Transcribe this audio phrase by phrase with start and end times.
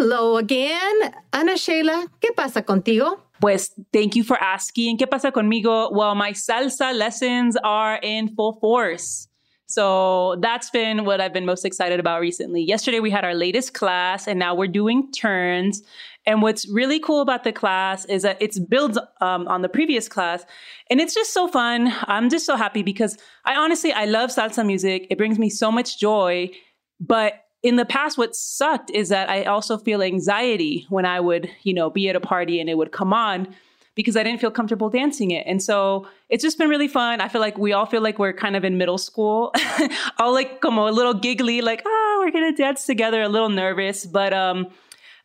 [0.00, 1.14] Hello again.
[1.30, 3.20] Ana Sheila, ¿qué pasa contigo?
[3.38, 4.96] Pues thank you for asking.
[4.96, 5.92] ¿Qué pasa conmigo?
[5.92, 9.28] Well, my salsa lessons are in full force.
[9.66, 12.62] So that's been what I've been most excited about recently.
[12.62, 15.82] Yesterday we had our latest class and now we're doing turns.
[16.24, 20.08] And what's really cool about the class is that it's builds um, on the previous
[20.08, 20.46] class
[20.88, 21.92] and it's just so fun.
[22.04, 25.08] I'm just so happy because I honestly, I love salsa music.
[25.10, 26.52] It brings me so much joy,
[26.98, 31.50] but in the past, what sucked is that I also feel anxiety when I would,
[31.62, 33.54] you know, be at a party and it would come on
[33.94, 35.46] because I didn't feel comfortable dancing it.
[35.46, 37.20] And so it's just been really fun.
[37.20, 39.52] I feel like we all feel like we're kind of in middle school,
[40.18, 44.06] all like como a little giggly, like, oh, we're to dance together, a little nervous.
[44.06, 44.68] But, um,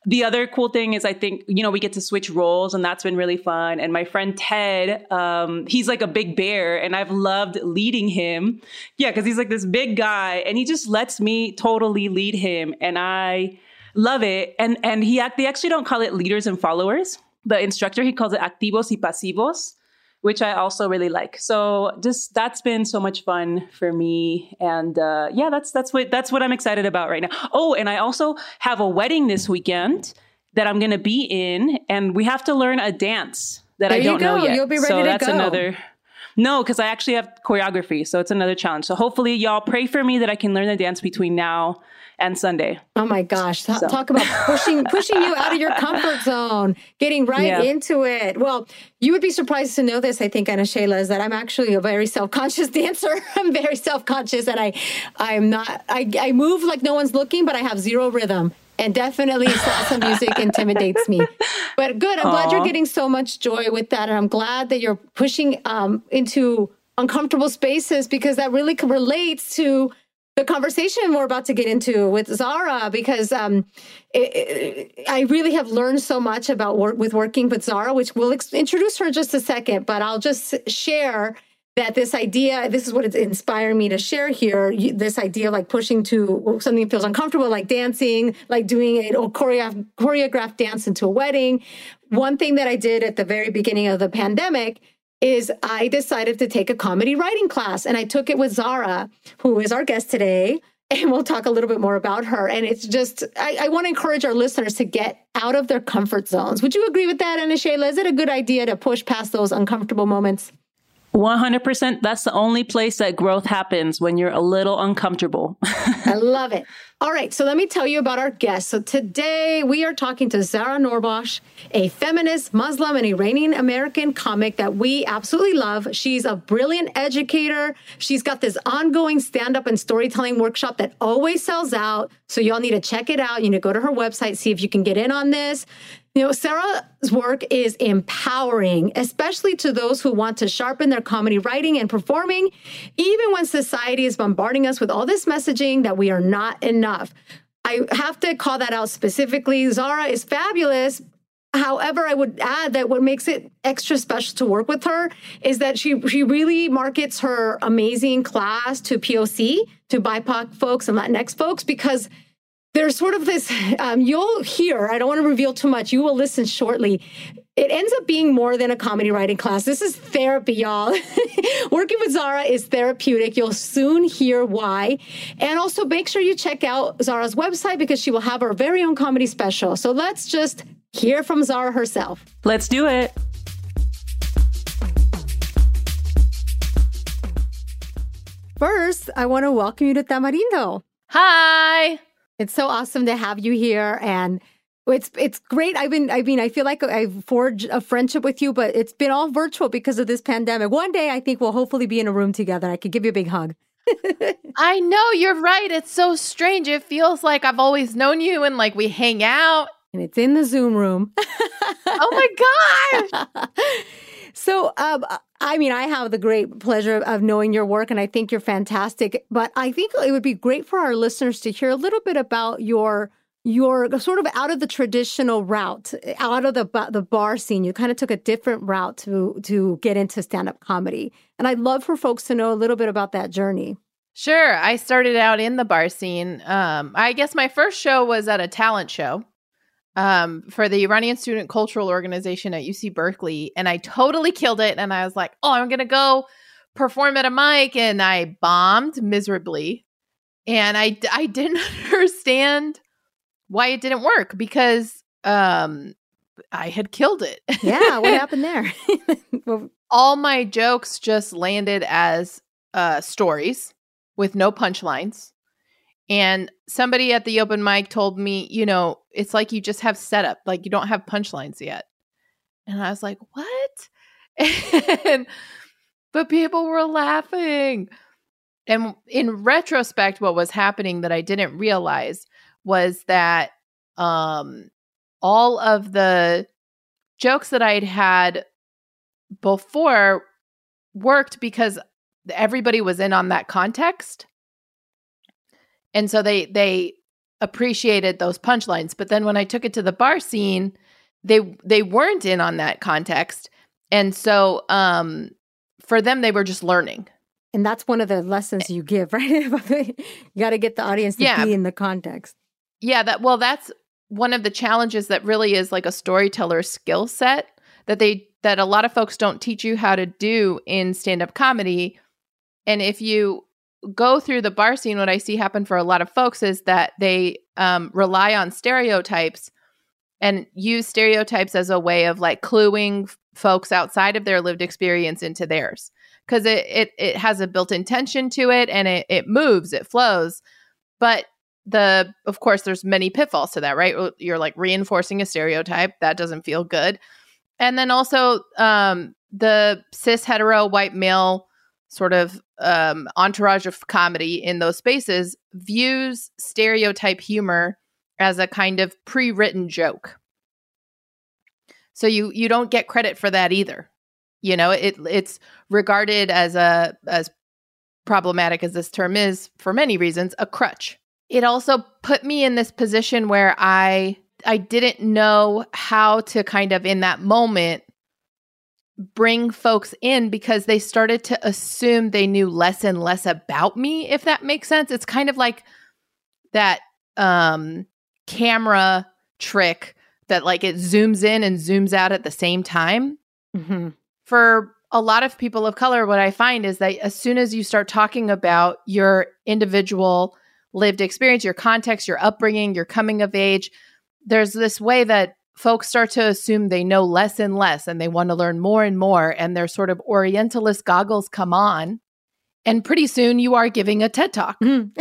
[0.06, 2.84] the other cool thing is I think, you know, we get to switch roles and
[2.84, 3.80] that's been really fun.
[3.80, 8.62] And my friend Ted, um, he's like a big bear and I've loved leading him.
[8.98, 12.76] Yeah, because he's like this big guy and he just lets me totally lead him.
[12.82, 13.60] And I
[13.96, 14.56] love it.
[14.60, 17.18] And and he they actually don't call it leaders and followers.
[17.46, 19.76] The instructor, he calls it activos y pasivos
[20.26, 21.38] which I also really like.
[21.38, 26.10] So just that's been so much fun for me, and uh, yeah, that's that's what
[26.10, 27.30] that's what I'm excited about right now.
[27.54, 30.16] Oh, and I also have a wedding this weekend
[30.54, 34.00] that I'm going to be in, and we have to learn a dance that there
[34.00, 34.56] I don't know yet.
[34.56, 35.34] You'll be ready so to that's go.
[35.36, 35.78] another.
[36.38, 38.86] No, because I actually have choreography, so it's another challenge.
[38.86, 41.82] So hopefully, y'all pray for me that I can learn the dance between now
[42.20, 42.80] and Sunday.
[42.96, 43.62] Oh my gosh.
[43.64, 43.88] so.
[43.88, 47.62] Talk about pushing pushing you out of your comfort zone, getting right yeah.
[47.62, 48.38] into it.
[48.38, 48.68] Well,
[49.00, 51.74] you would be surprised to know this, I think, Ana Sheila, is that I'm actually
[51.74, 53.16] a very self-conscious dancer.
[53.36, 54.74] I'm very self-conscious and I
[55.18, 58.54] I'm not I, I move like no one's looking, but I have zero rhythm.
[58.78, 61.26] And definitely salsa music intimidates me.
[61.78, 62.20] But good.
[62.20, 62.32] I'm Aww.
[62.32, 64.10] glad you're getting so much joy with that.
[64.10, 69.92] And I'm glad that you're pushing um, into uncomfortable spaces because that really relates to
[70.36, 73.66] the conversation we're about to get into with Zahra because um,
[74.14, 78.16] it, it, I really have learned so much about work with working with Zahra, which
[78.16, 79.86] we'll ex- introduce her in just a second.
[79.86, 81.38] But I'll just share
[81.76, 84.74] that this idea, this is what it's inspired me to share here.
[84.94, 89.12] This idea of like pushing to something that feels uncomfortable, like dancing, like doing a
[89.12, 91.62] choreographed, choreographed dance into a wedding.
[92.10, 94.80] One thing that I did at the very beginning of the pandemic
[95.20, 99.10] is I decided to take a comedy writing class and I took it with Zahra,
[99.40, 100.62] who is our guest today.
[100.92, 102.48] And we'll talk a little bit more about her.
[102.48, 105.82] And it's just, I, I want to encourage our listeners to get out of their
[105.82, 106.62] comfort zones.
[106.62, 107.88] Would you agree with that, Sheila?
[107.88, 110.52] Is it a good idea to push past those uncomfortable moments?
[111.16, 112.02] 100%.
[112.02, 115.58] That's the only place that growth happens when you're a little uncomfortable.
[115.64, 116.66] I love it.
[117.02, 118.70] All right, so let me tell you about our guest.
[118.70, 124.58] So today we are talking to Zahra Noorbakhsh, a feminist, Muslim, and Iranian American comic
[124.58, 125.90] that we absolutely love.
[125.92, 127.76] She's a brilliant educator.
[127.98, 132.12] She's got this ongoing stand up and storytelling workshop that always sells out.
[132.28, 133.44] So y'all need to check it out.
[133.44, 135.66] You need to go to her website, see if you can get in on this.
[136.16, 141.40] You know, Zahra's work is empowering, especially to those who want to sharpen their comedy
[141.40, 142.52] writing and performing,
[142.96, 147.14] even when society is bombarding us with all this messaging that we are not enough.
[147.66, 149.70] I have to call that out specifically.
[149.72, 151.02] Zahra is fabulous.
[151.54, 155.10] However, I would add that what makes it extra special to work with her
[155.42, 160.98] is that she she really markets her amazing class to POC, to BIPOC folks and
[160.98, 162.10] Latinx folks, because
[162.76, 166.04] there's sort of this um, you'll hear i don't want to reveal too much you
[166.04, 167.02] will listen shortly.
[167.56, 169.64] It ends up being more than a comedy writing class.
[169.64, 170.94] This is therapy y'all.
[171.72, 173.38] Working with zahra is therapeutic.
[173.38, 174.98] You'll soon hear why.
[175.40, 178.84] And also make sure you check out zahra's website because she will have her very
[178.84, 179.78] own comedy special.
[179.78, 182.26] So let's just hear from zahra herself.
[182.44, 183.14] Let's do it.
[188.60, 190.82] First, I want to welcome you to Tamarindo.
[191.12, 192.00] Hi.
[192.38, 194.42] It's so awesome to have you here and
[194.88, 195.76] it's it's great.
[195.78, 198.94] I've been I mean I feel like I've forged a friendship with you, but it's
[198.94, 200.70] been all virtual because of this pandemic.
[200.70, 202.70] One day I think we'll hopefully be in a room together.
[202.70, 203.56] I could give you a big hug.
[204.58, 205.72] I know you're right.
[205.72, 206.68] It's so strange.
[206.68, 209.70] It feels like I've always known you and like we hang out.
[209.94, 211.14] And it's in the Zoom room.
[211.88, 213.46] oh my gosh.
[214.38, 215.06] So, um,
[215.46, 218.42] I mean, I have the great pleasure of knowing your work, and I think you're
[218.42, 219.28] fantastic.
[219.30, 222.18] But I think it would be great for our listeners to hear a little bit
[222.18, 223.12] about your
[223.44, 227.64] you're sort of out of the traditional route, out of the the bar scene.
[227.64, 231.48] You kind of took a different route to to get into stand up comedy, and
[231.48, 233.78] I'd love for folks to know a little bit about that journey.
[234.14, 236.42] Sure, I started out in the bar scene.
[236.48, 239.24] Um, I guess my first show was at a talent show
[239.96, 244.78] um, for the Iranian Student Cultural Organization at UC Berkeley, and I totally killed it.
[244.78, 246.26] And I was like, "Oh, I'm gonna go
[246.76, 249.86] perform at a mic," and I bombed miserably,
[250.48, 252.80] and I I didn't understand
[253.48, 255.94] why it didn't work because um
[256.52, 257.42] I had killed it.
[257.64, 258.74] yeah, what happened there?
[259.46, 262.42] well, All my jokes just landed as
[262.74, 263.74] uh stories
[264.18, 265.32] with no punchlines.
[266.10, 269.98] And somebody at the open mic told me, you know, it's like you just have
[269.98, 271.86] setup, like you don't have punchlines yet.
[272.68, 273.90] And I was like, what?
[275.06, 275.26] and,
[276.12, 277.90] but people were laughing.
[278.68, 282.26] And in retrospect, what was happening that I didn't realize
[282.64, 283.52] was that
[283.98, 284.70] um,
[285.22, 286.48] all of the
[287.18, 288.46] jokes that I'd had
[289.42, 290.24] before
[290.94, 291.80] worked because
[292.30, 294.26] everybody was in on that context.
[295.94, 296.94] And so they they
[297.42, 298.96] appreciated those punchlines.
[298.96, 300.74] But then when I took it to the bar scene,
[301.24, 303.50] they they weren't in on that context.
[303.92, 305.32] And so um
[305.82, 307.08] for them they were just learning.
[307.54, 309.32] And that's one of the lessons you give, right?
[309.32, 311.46] you got to get the audience to yeah.
[311.46, 312.36] be in the context.
[312.82, 313.72] Yeah, that well, that's
[314.10, 318.60] one of the challenges that really is like a storyteller skill set that they that
[318.60, 322.00] a lot of folks don't teach you how to do in stand-up comedy.
[322.68, 323.45] And if you
[323.94, 326.62] go through the bar scene, what I see happen for a lot of folks is
[326.64, 329.52] that they um, rely on stereotypes
[330.22, 335.22] and use stereotypes as a way of like cluing folks outside of their lived experience
[335.22, 335.92] into theirs.
[336.26, 339.88] Because it, it it has a built-in tension to it and it, it moves it
[339.88, 340.42] flows.
[341.00, 341.26] But
[341.68, 343.96] the of course there's many pitfalls to that right?
[344.18, 347.00] You're like reinforcing a stereotype that doesn't feel good.
[347.60, 351.45] And then also um the cis hetero white male
[351.96, 357.78] sort of um entourage of comedy in those spaces views stereotype humor
[358.20, 360.20] as a kind of pre-written joke.
[361.94, 363.90] So you you don't get credit for that either.
[364.42, 365.40] You know it it's
[365.70, 367.30] regarded as a as
[368.06, 371.00] problematic as this term is for many reasons a crutch.
[371.30, 376.74] It also put me in this position where I I didn't know how to kind
[376.74, 377.84] of in that moment
[378.98, 384.10] bring folks in because they started to assume they knew less and less about me
[384.10, 384.92] if that makes sense.
[384.92, 385.64] It's kind of like
[386.54, 386.80] that
[387.18, 387.86] um
[388.28, 389.06] camera
[389.40, 389.96] trick
[390.28, 393.18] that like it zooms in and zooms out at the same time.
[393.56, 393.90] Mm-hmm.
[394.26, 397.54] For a lot of people of color, what I find is that as soon as
[397.54, 400.36] you start talking about your individual
[400.76, 403.72] lived experience, your context, your upbringing, your coming of age.
[404.26, 408.08] There's this way that folks start to assume they know less and less and they
[408.08, 409.34] want to learn more and more.
[409.38, 412.00] And their sort of Orientalist goggles come on.
[412.66, 414.60] And pretty soon you are giving a TED talk.
[414.60, 414.92] Mm.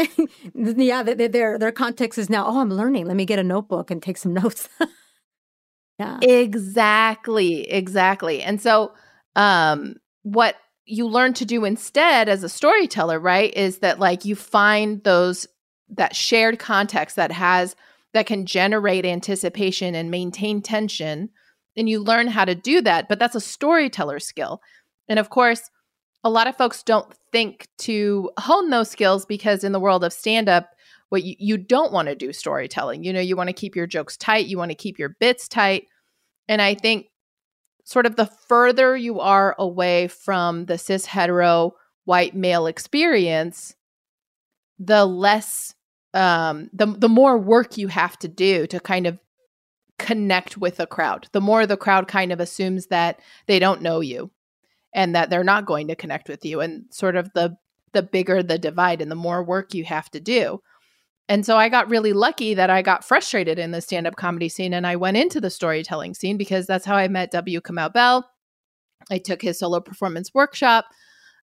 [0.76, 3.06] yeah, their, their context is now, oh, I'm learning.
[3.06, 4.68] Let me get a notebook and take some notes.
[5.98, 6.18] yeah.
[6.20, 7.68] Exactly.
[7.70, 8.42] Exactly.
[8.42, 8.92] And so,
[9.34, 14.36] um, what you learn to do instead as a storyteller, right, is that like you
[14.36, 15.46] find those
[15.88, 17.74] that shared context that has
[18.14, 21.28] that can generate anticipation and maintain tension
[21.76, 24.60] and you learn how to do that but that's a storyteller skill.
[25.08, 25.68] And of course
[26.22, 30.12] a lot of folks don't think to hone those skills because in the world of
[30.12, 30.70] stand up
[31.10, 33.04] what you, you don't want to do storytelling.
[33.04, 35.48] You know you want to keep your jokes tight you want to keep your bits
[35.48, 35.84] tight.
[36.48, 37.06] And i think
[37.84, 41.72] sort of the further you are away from the cis hetero
[42.04, 43.74] white male experience
[44.78, 45.74] the less
[46.14, 49.18] um the the more work you have to do to kind of
[49.98, 51.28] connect with a crowd.
[51.32, 54.30] The more the crowd kind of assumes that they don't know you
[54.92, 57.56] and that they're not going to connect with you and sort of the
[57.92, 60.60] the bigger the divide and the more work you have to do.
[61.28, 64.74] And so i got really lucky that i got frustrated in the stand-up comedy scene
[64.74, 67.60] and i went into the storytelling scene because that's how i met w.
[67.60, 68.28] Kamau bell.
[69.10, 70.86] I took his solo performance workshop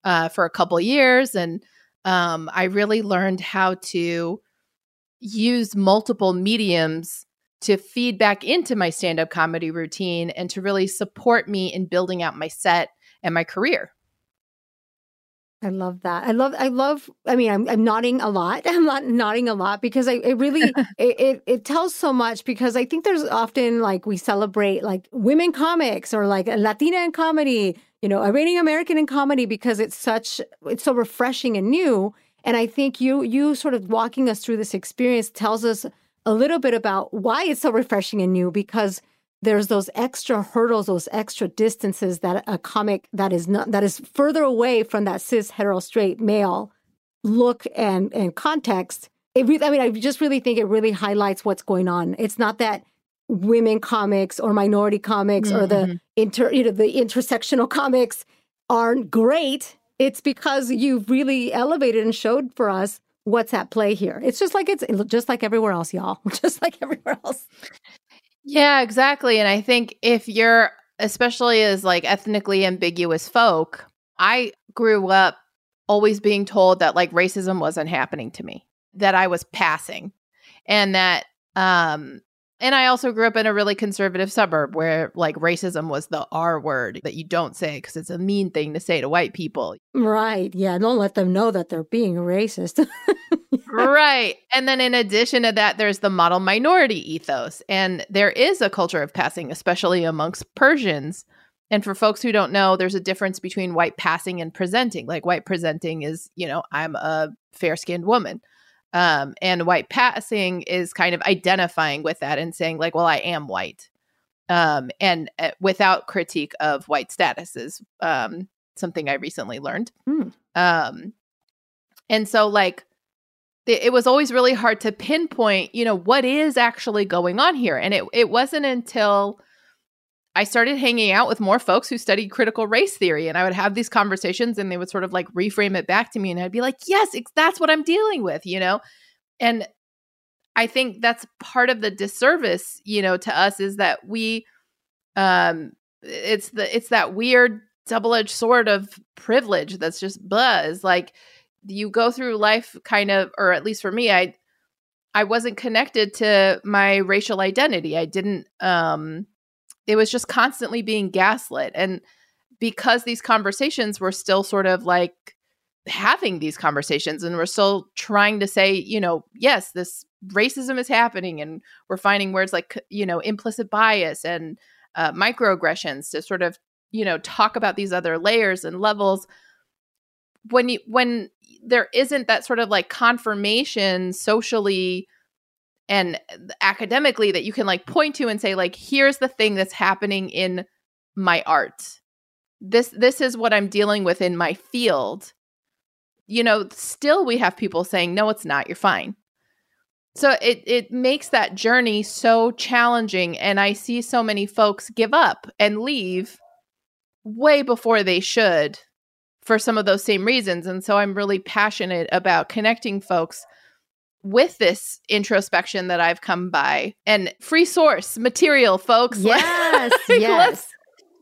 [0.03, 1.63] uh, for a couple years and
[2.05, 4.41] um, I really learned how to
[5.19, 7.25] use multiple mediums
[7.61, 11.85] to feed back into my stand up comedy routine and to really support me in
[11.85, 12.89] building out my set
[13.21, 13.91] and my career.
[15.61, 16.23] I love that.
[16.23, 18.61] I love, I love, I mean, I'm, I'm nodding a lot.
[18.65, 20.61] I'm not nodding a lot because I, it really,
[20.97, 25.09] it, it, it, tells so much because I think there's often like we celebrate like
[25.11, 29.95] women comics or like Latina in comedy you know, Iranian American in comedy because it's
[29.95, 32.13] such it's so refreshing and new.
[32.43, 35.85] And I think you you sort of walking us through this experience tells us
[36.25, 39.01] a little bit about why it's so refreshing and new because
[39.41, 43.99] there's those extra hurdles, those extra distances that a comic that is not that is
[44.13, 46.71] further away from that cis hetero straight male
[47.23, 49.09] look and and context.
[49.35, 52.15] It really, I mean, I just really think it really highlights what's going on.
[52.19, 52.83] It's not that
[53.29, 55.63] women comics or minority comics mm-hmm.
[55.63, 55.95] or the mm-hmm.
[56.15, 58.25] inter you know the intersectional comics
[58.69, 59.77] aren't great.
[59.99, 64.21] It's because you've really elevated and showed for us what's at play here.
[64.23, 66.19] It's just like it's just like everywhere else, y'all.
[66.41, 67.45] Just like everywhere else.
[68.43, 69.39] Yeah, exactly.
[69.39, 73.85] And I think if you're especially as like ethnically ambiguous folk,
[74.17, 75.37] I grew up
[75.87, 80.11] always being told that like racism wasn't happening to me, that I was passing.
[80.65, 81.25] And that
[81.55, 82.21] um
[82.59, 86.27] and I also grew up in a really conservative suburb where like racism was the
[86.31, 89.33] R word that you don't say because it's a mean thing to say to white
[89.33, 89.75] people.
[89.93, 90.53] Right.
[90.53, 90.77] Yeah.
[90.77, 92.85] Don't let them know that they're being racist.
[93.67, 94.35] right.
[94.53, 97.61] And then in addition to that, there's the model minority ethos.
[97.69, 101.25] And there is a culture of passing, especially amongst Persians.
[101.71, 105.05] And for folks who don't know, there's a difference between white passing and presenting.
[105.05, 108.41] Like white presenting is, you know, I'm a fair skinned woman.
[108.91, 113.17] Um, and white passing is kind of identifying with that and saying, like, well, I
[113.17, 113.89] am white.
[114.49, 119.91] Um, and uh, without critique of white status is um, something I recently learned.
[120.07, 120.33] Mm.
[120.55, 121.13] Um,
[122.09, 122.85] and so, like,
[123.67, 127.53] it, it was always really hard to pinpoint, you know, what is actually going on
[127.53, 127.77] here.
[127.77, 129.39] And it, it wasn't until
[130.39, 133.51] I started hanging out with more folks who studied critical race theory, and I would
[133.53, 136.39] have these conversations, and they would sort of like reframe it back to me, and
[136.39, 138.79] I'd be like, "Yes, that's what I'm dealing with," you know.
[139.39, 139.67] And
[140.55, 144.45] I think that's part of the disservice, you know, to us is that we,
[145.15, 150.83] um, it's the it's that weird double edged sword of privilege that's just buzz.
[150.83, 151.13] Like
[151.67, 154.35] you go through life kind of, or at least for me, I
[155.13, 157.97] I wasn't connected to my racial identity.
[157.97, 159.27] I didn't um
[159.89, 161.71] it was just constantly being gaslit.
[161.73, 162.01] And
[162.59, 165.35] because these conversations were still sort of like
[165.87, 170.87] having these conversations and we're still trying to say, you know, yes, this racism is
[170.87, 174.59] happening and we're finding words like, you know, implicit bias and
[174.93, 176.59] uh, microaggressions to sort of,
[176.91, 179.25] you know, talk about these other layers and levels.
[180.51, 181.31] When you, when
[181.63, 185.07] there isn't that sort of like confirmation socially
[185.89, 186.21] and
[186.61, 190.29] academically that you can like point to and say like here's the thing that's happening
[190.29, 190.63] in
[191.15, 191.99] my art.
[192.61, 195.33] This this is what i'm dealing with in my field.
[196.27, 198.67] You know still we have people saying no it's not.
[198.69, 199.15] You're fine.
[200.15, 205.13] So it it makes that journey so challenging and i see so many folks give
[205.13, 206.37] up and leave
[207.23, 208.79] way before they should
[209.43, 213.45] for some of those same reasons and so i'm really passionate about connecting folks
[214.23, 219.19] with this introspection that I've come by and free source material, folks.
[219.29, 220.67] Yes, like, yes.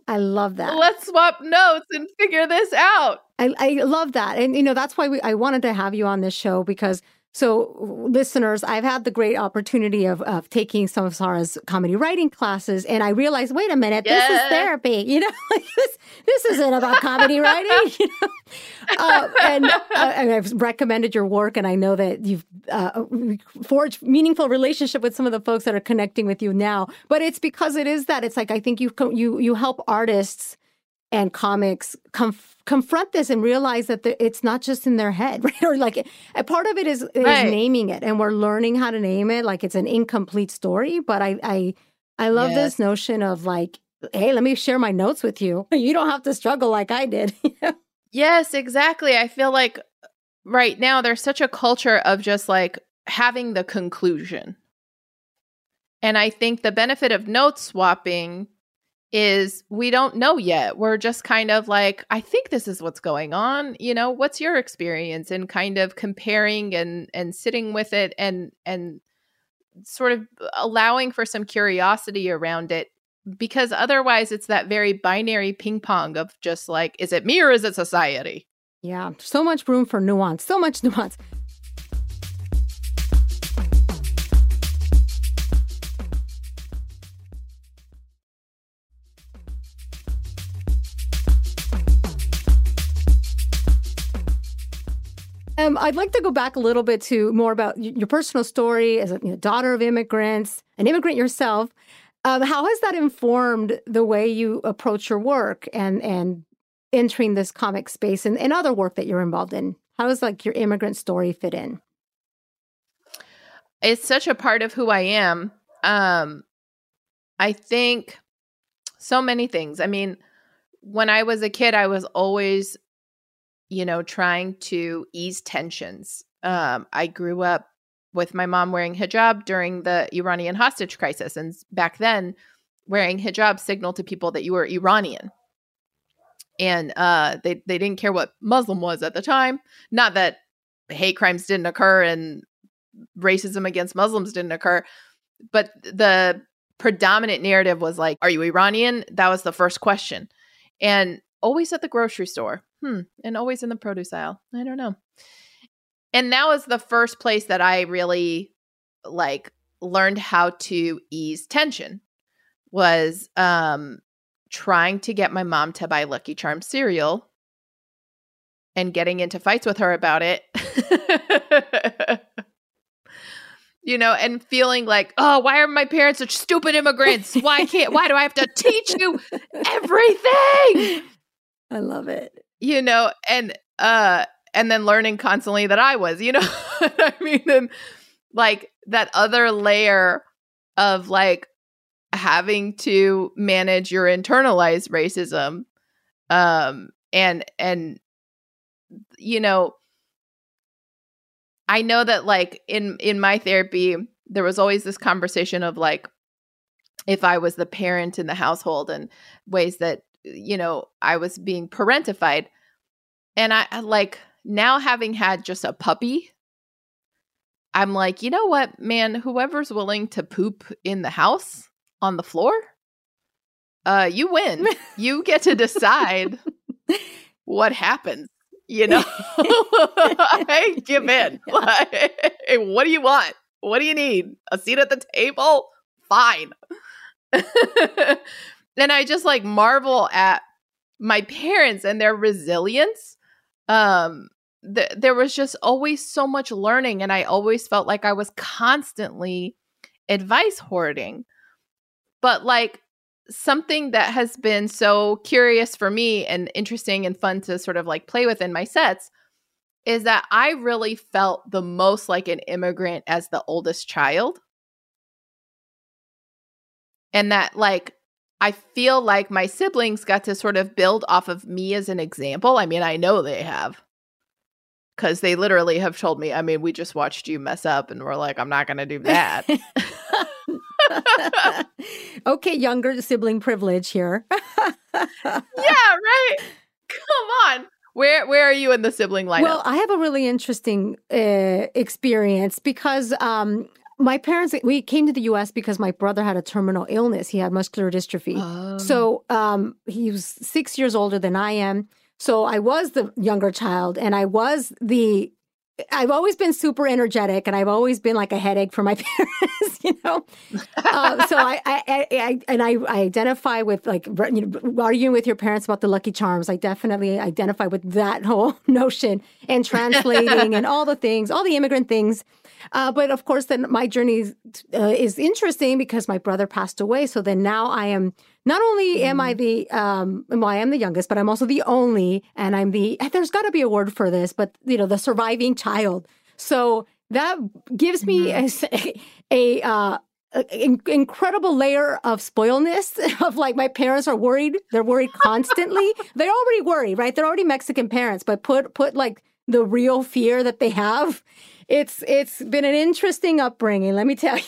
[0.07, 0.75] I love that.
[0.75, 3.19] Let's swap notes and figure this out.
[3.39, 4.39] I, I love that.
[4.39, 7.01] And, you know, that's why we, I wanted to have you on this show because
[7.37, 12.31] so, listeners, I've had the great opportunity of, of taking some of Zahra's comedy writing
[12.31, 14.27] classes, and I realized, wait a minute, yes.
[14.27, 15.03] this is therapy.
[15.05, 17.91] You know, like this this isn't about comedy writing.
[17.99, 18.27] You know?
[18.97, 19.79] uh, and, uh,
[20.15, 23.03] and, I've recommended your work, and I know that you've uh,
[23.61, 26.87] forged meaningful relationship with some of the folks that are connecting with you now.
[27.07, 30.57] But it's because it is that it's like I think you you you help artists
[31.11, 31.95] and comics
[32.65, 35.63] confront this and realize that the, it's not just in their head, right?
[35.63, 37.49] Or like a part of it is, is right.
[37.49, 39.45] naming it, and we're learning how to name it.
[39.45, 41.73] Like it's an incomplete story, but I I
[42.19, 42.57] I love yes.
[42.57, 43.79] this notion of like,
[44.13, 45.67] hey, let me share my notes with you.
[45.77, 47.33] You don't have to struggle like I did.
[48.11, 49.17] yes, exactly.
[49.17, 49.79] I feel like
[50.43, 54.57] right now there's such a culture of just like having the conclusion.
[56.01, 58.47] And I think the benefit of note swapping
[59.11, 60.77] is we don't know yet.
[60.77, 63.75] We're just kind of like, I think this is what's going on.
[63.79, 65.31] You know, what's your experience?
[65.31, 68.99] And kind of comparing and and sitting with it and and
[69.83, 72.89] sort of allowing for some curiosity around it
[73.37, 77.51] because otherwise it's that very binary ping pong of just like is it me or
[77.51, 78.47] is it society
[78.81, 81.17] yeah so much room for nuance so much nuance
[95.77, 99.11] I'd like to go back a little bit to more about your personal story as
[99.11, 101.69] a you know, daughter of immigrants, an immigrant yourself.
[102.25, 106.43] Um, how has that informed the way you approach your work and and
[106.93, 109.75] entering this comic space and, and other work that you're involved in?
[109.97, 111.81] How does like your immigrant story fit in?
[113.81, 115.51] it's such a part of who I am.
[115.83, 116.43] Um,
[117.39, 118.17] I think
[118.97, 119.79] so many things.
[119.79, 120.17] I mean,
[120.81, 122.77] when I was a kid, I was always,
[123.69, 126.23] you know, trying to ease tensions.
[126.43, 127.67] Um, I grew up
[128.13, 131.37] with my mom wearing hijab during the Iranian hostage crisis.
[131.37, 132.35] And back then,
[132.87, 135.31] wearing hijab signaled to people that you were Iranian.
[136.59, 139.59] And uh, they, they didn't care what Muslim was at the time.
[139.91, 140.37] Not that
[140.89, 142.43] hate crimes didn't occur and
[143.19, 144.83] racism against Muslims didn't occur,
[145.51, 146.41] but the
[146.77, 149.03] predominant narrative was like, Are you Iranian?
[149.11, 150.29] That was the first question.
[150.81, 152.63] And always at the grocery store.
[152.83, 153.01] Hmm.
[153.23, 154.41] And always in the produce aisle.
[154.53, 154.95] I don't know.
[156.13, 158.53] And that was the first place that I really
[159.05, 162.01] like learned how to ease tension
[162.71, 163.99] was um
[164.49, 167.29] trying to get my mom to buy Lucky Charms cereal
[168.75, 170.43] and getting into fights with her about it.
[173.83, 177.35] you know, and feeling like, oh, why are my parents such stupid immigrants?
[177.35, 179.19] Why can't, why do I have to teach you
[179.53, 181.03] everything?
[181.71, 182.31] I love it.
[182.59, 186.41] You know, and, uh, and then learning constantly that I was, you know,
[186.81, 187.69] I mean, and
[188.33, 190.23] like that other layer
[190.75, 191.47] of like
[192.13, 195.65] having to manage your internalized racism,
[196.29, 197.99] um, and, and,
[199.17, 199.75] you know,
[201.67, 203.95] I know that like in in my therapy
[204.27, 206.07] there was always this conversation of like
[207.05, 209.09] if I was the parent in the household and
[209.47, 212.47] ways that you know I was being parentified
[213.35, 216.31] and I like now having had just a puppy
[217.73, 221.69] I'm like, you know what, man, whoever's willing to poop in the house
[222.01, 222.51] on the floor,
[223.85, 224.65] uh, you win.
[224.97, 226.39] you get to decide
[227.45, 228.27] what happens
[228.67, 229.03] you know?
[229.37, 231.39] I give in.
[231.47, 233.33] Like, what do you want?
[233.61, 234.35] What do you need?
[234.51, 235.69] A seat at the table?
[236.07, 236.51] Fine
[238.77, 240.41] and i just like marvel at
[240.99, 243.17] my parents and their resilience
[243.69, 244.29] um
[244.75, 248.31] th- there was just always so much learning and i always felt like i was
[248.35, 249.55] constantly
[250.09, 251.25] advice hoarding
[252.21, 252.81] but like
[253.29, 257.85] something that has been so curious for me and interesting and fun to sort of
[257.85, 259.11] like play with in my sets
[259.85, 264.39] is that I really felt the most like an immigrant as the oldest child.
[267.13, 267.93] And that like
[268.39, 271.99] I feel like my siblings got to sort of build off of me as an
[271.99, 272.57] example.
[272.57, 273.81] I mean, I know they have.
[274.97, 278.03] Cuz they literally have told me, I mean, we just watched you mess up and
[278.03, 279.47] we're like, I'm not going to do that.
[282.27, 284.25] okay, younger sibling privilege here.
[284.93, 286.35] yeah, right.
[286.89, 287.65] Come on.
[287.93, 289.41] Where where are you in the sibling lineup?
[289.41, 293.69] Well, I have a really interesting uh, experience because um,
[293.99, 297.29] my parents we came to the US because my brother had a terminal illness.
[297.29, 298.35] He had muscular dystrophy.
[298.37, 298.77] Oh.
[298.77, 301.87] So um, he was 6 years older than I am.
[302.19, 305.31] So I was the younger child and I was the
[305.91, 309.79] I've always been super energetic, and I've always been like a headache for my parents,
[309.83, 310.25] you know.
[310.75, 315.27] Uh, so I, I, I, and I, I identify with like you know arguing with
[315.27, 316.49] your parents about the Lucky Charms.
[316.49, 321.55] I definitely identify with that whole notion and translating and all the things, all the
[321.55, 322.23] immigrant things.
[322.71, 324.33] Uh, but of course, then my journey
[324.73, 327.05] uh, is interesting because my brother passed away.
[327.05, 328.13] So then now I am
[328.47, 329.37] not only am I mm.
[329.37, 332.97] the um, well, I am the youngest, but I'm also the only, and I'm the.
[333.11, 336.07] There's got to be a word for this, but you know, the surviving child.
[336.37, 337.37] So that
[337.75, 338.75] gives me mm-hmm.
[339.31, 339.97] a, a uh,
[340.85, 346.61] incredible layer of spoilness of like my parents are worried they're worried constantly they're already
[346.61, 350.69] worried right they're already mexican parents but put put like the real fear that they
[350.69, 351.23] have
[351.69, 354.43] it's it's been an interesting upbringing let me tell you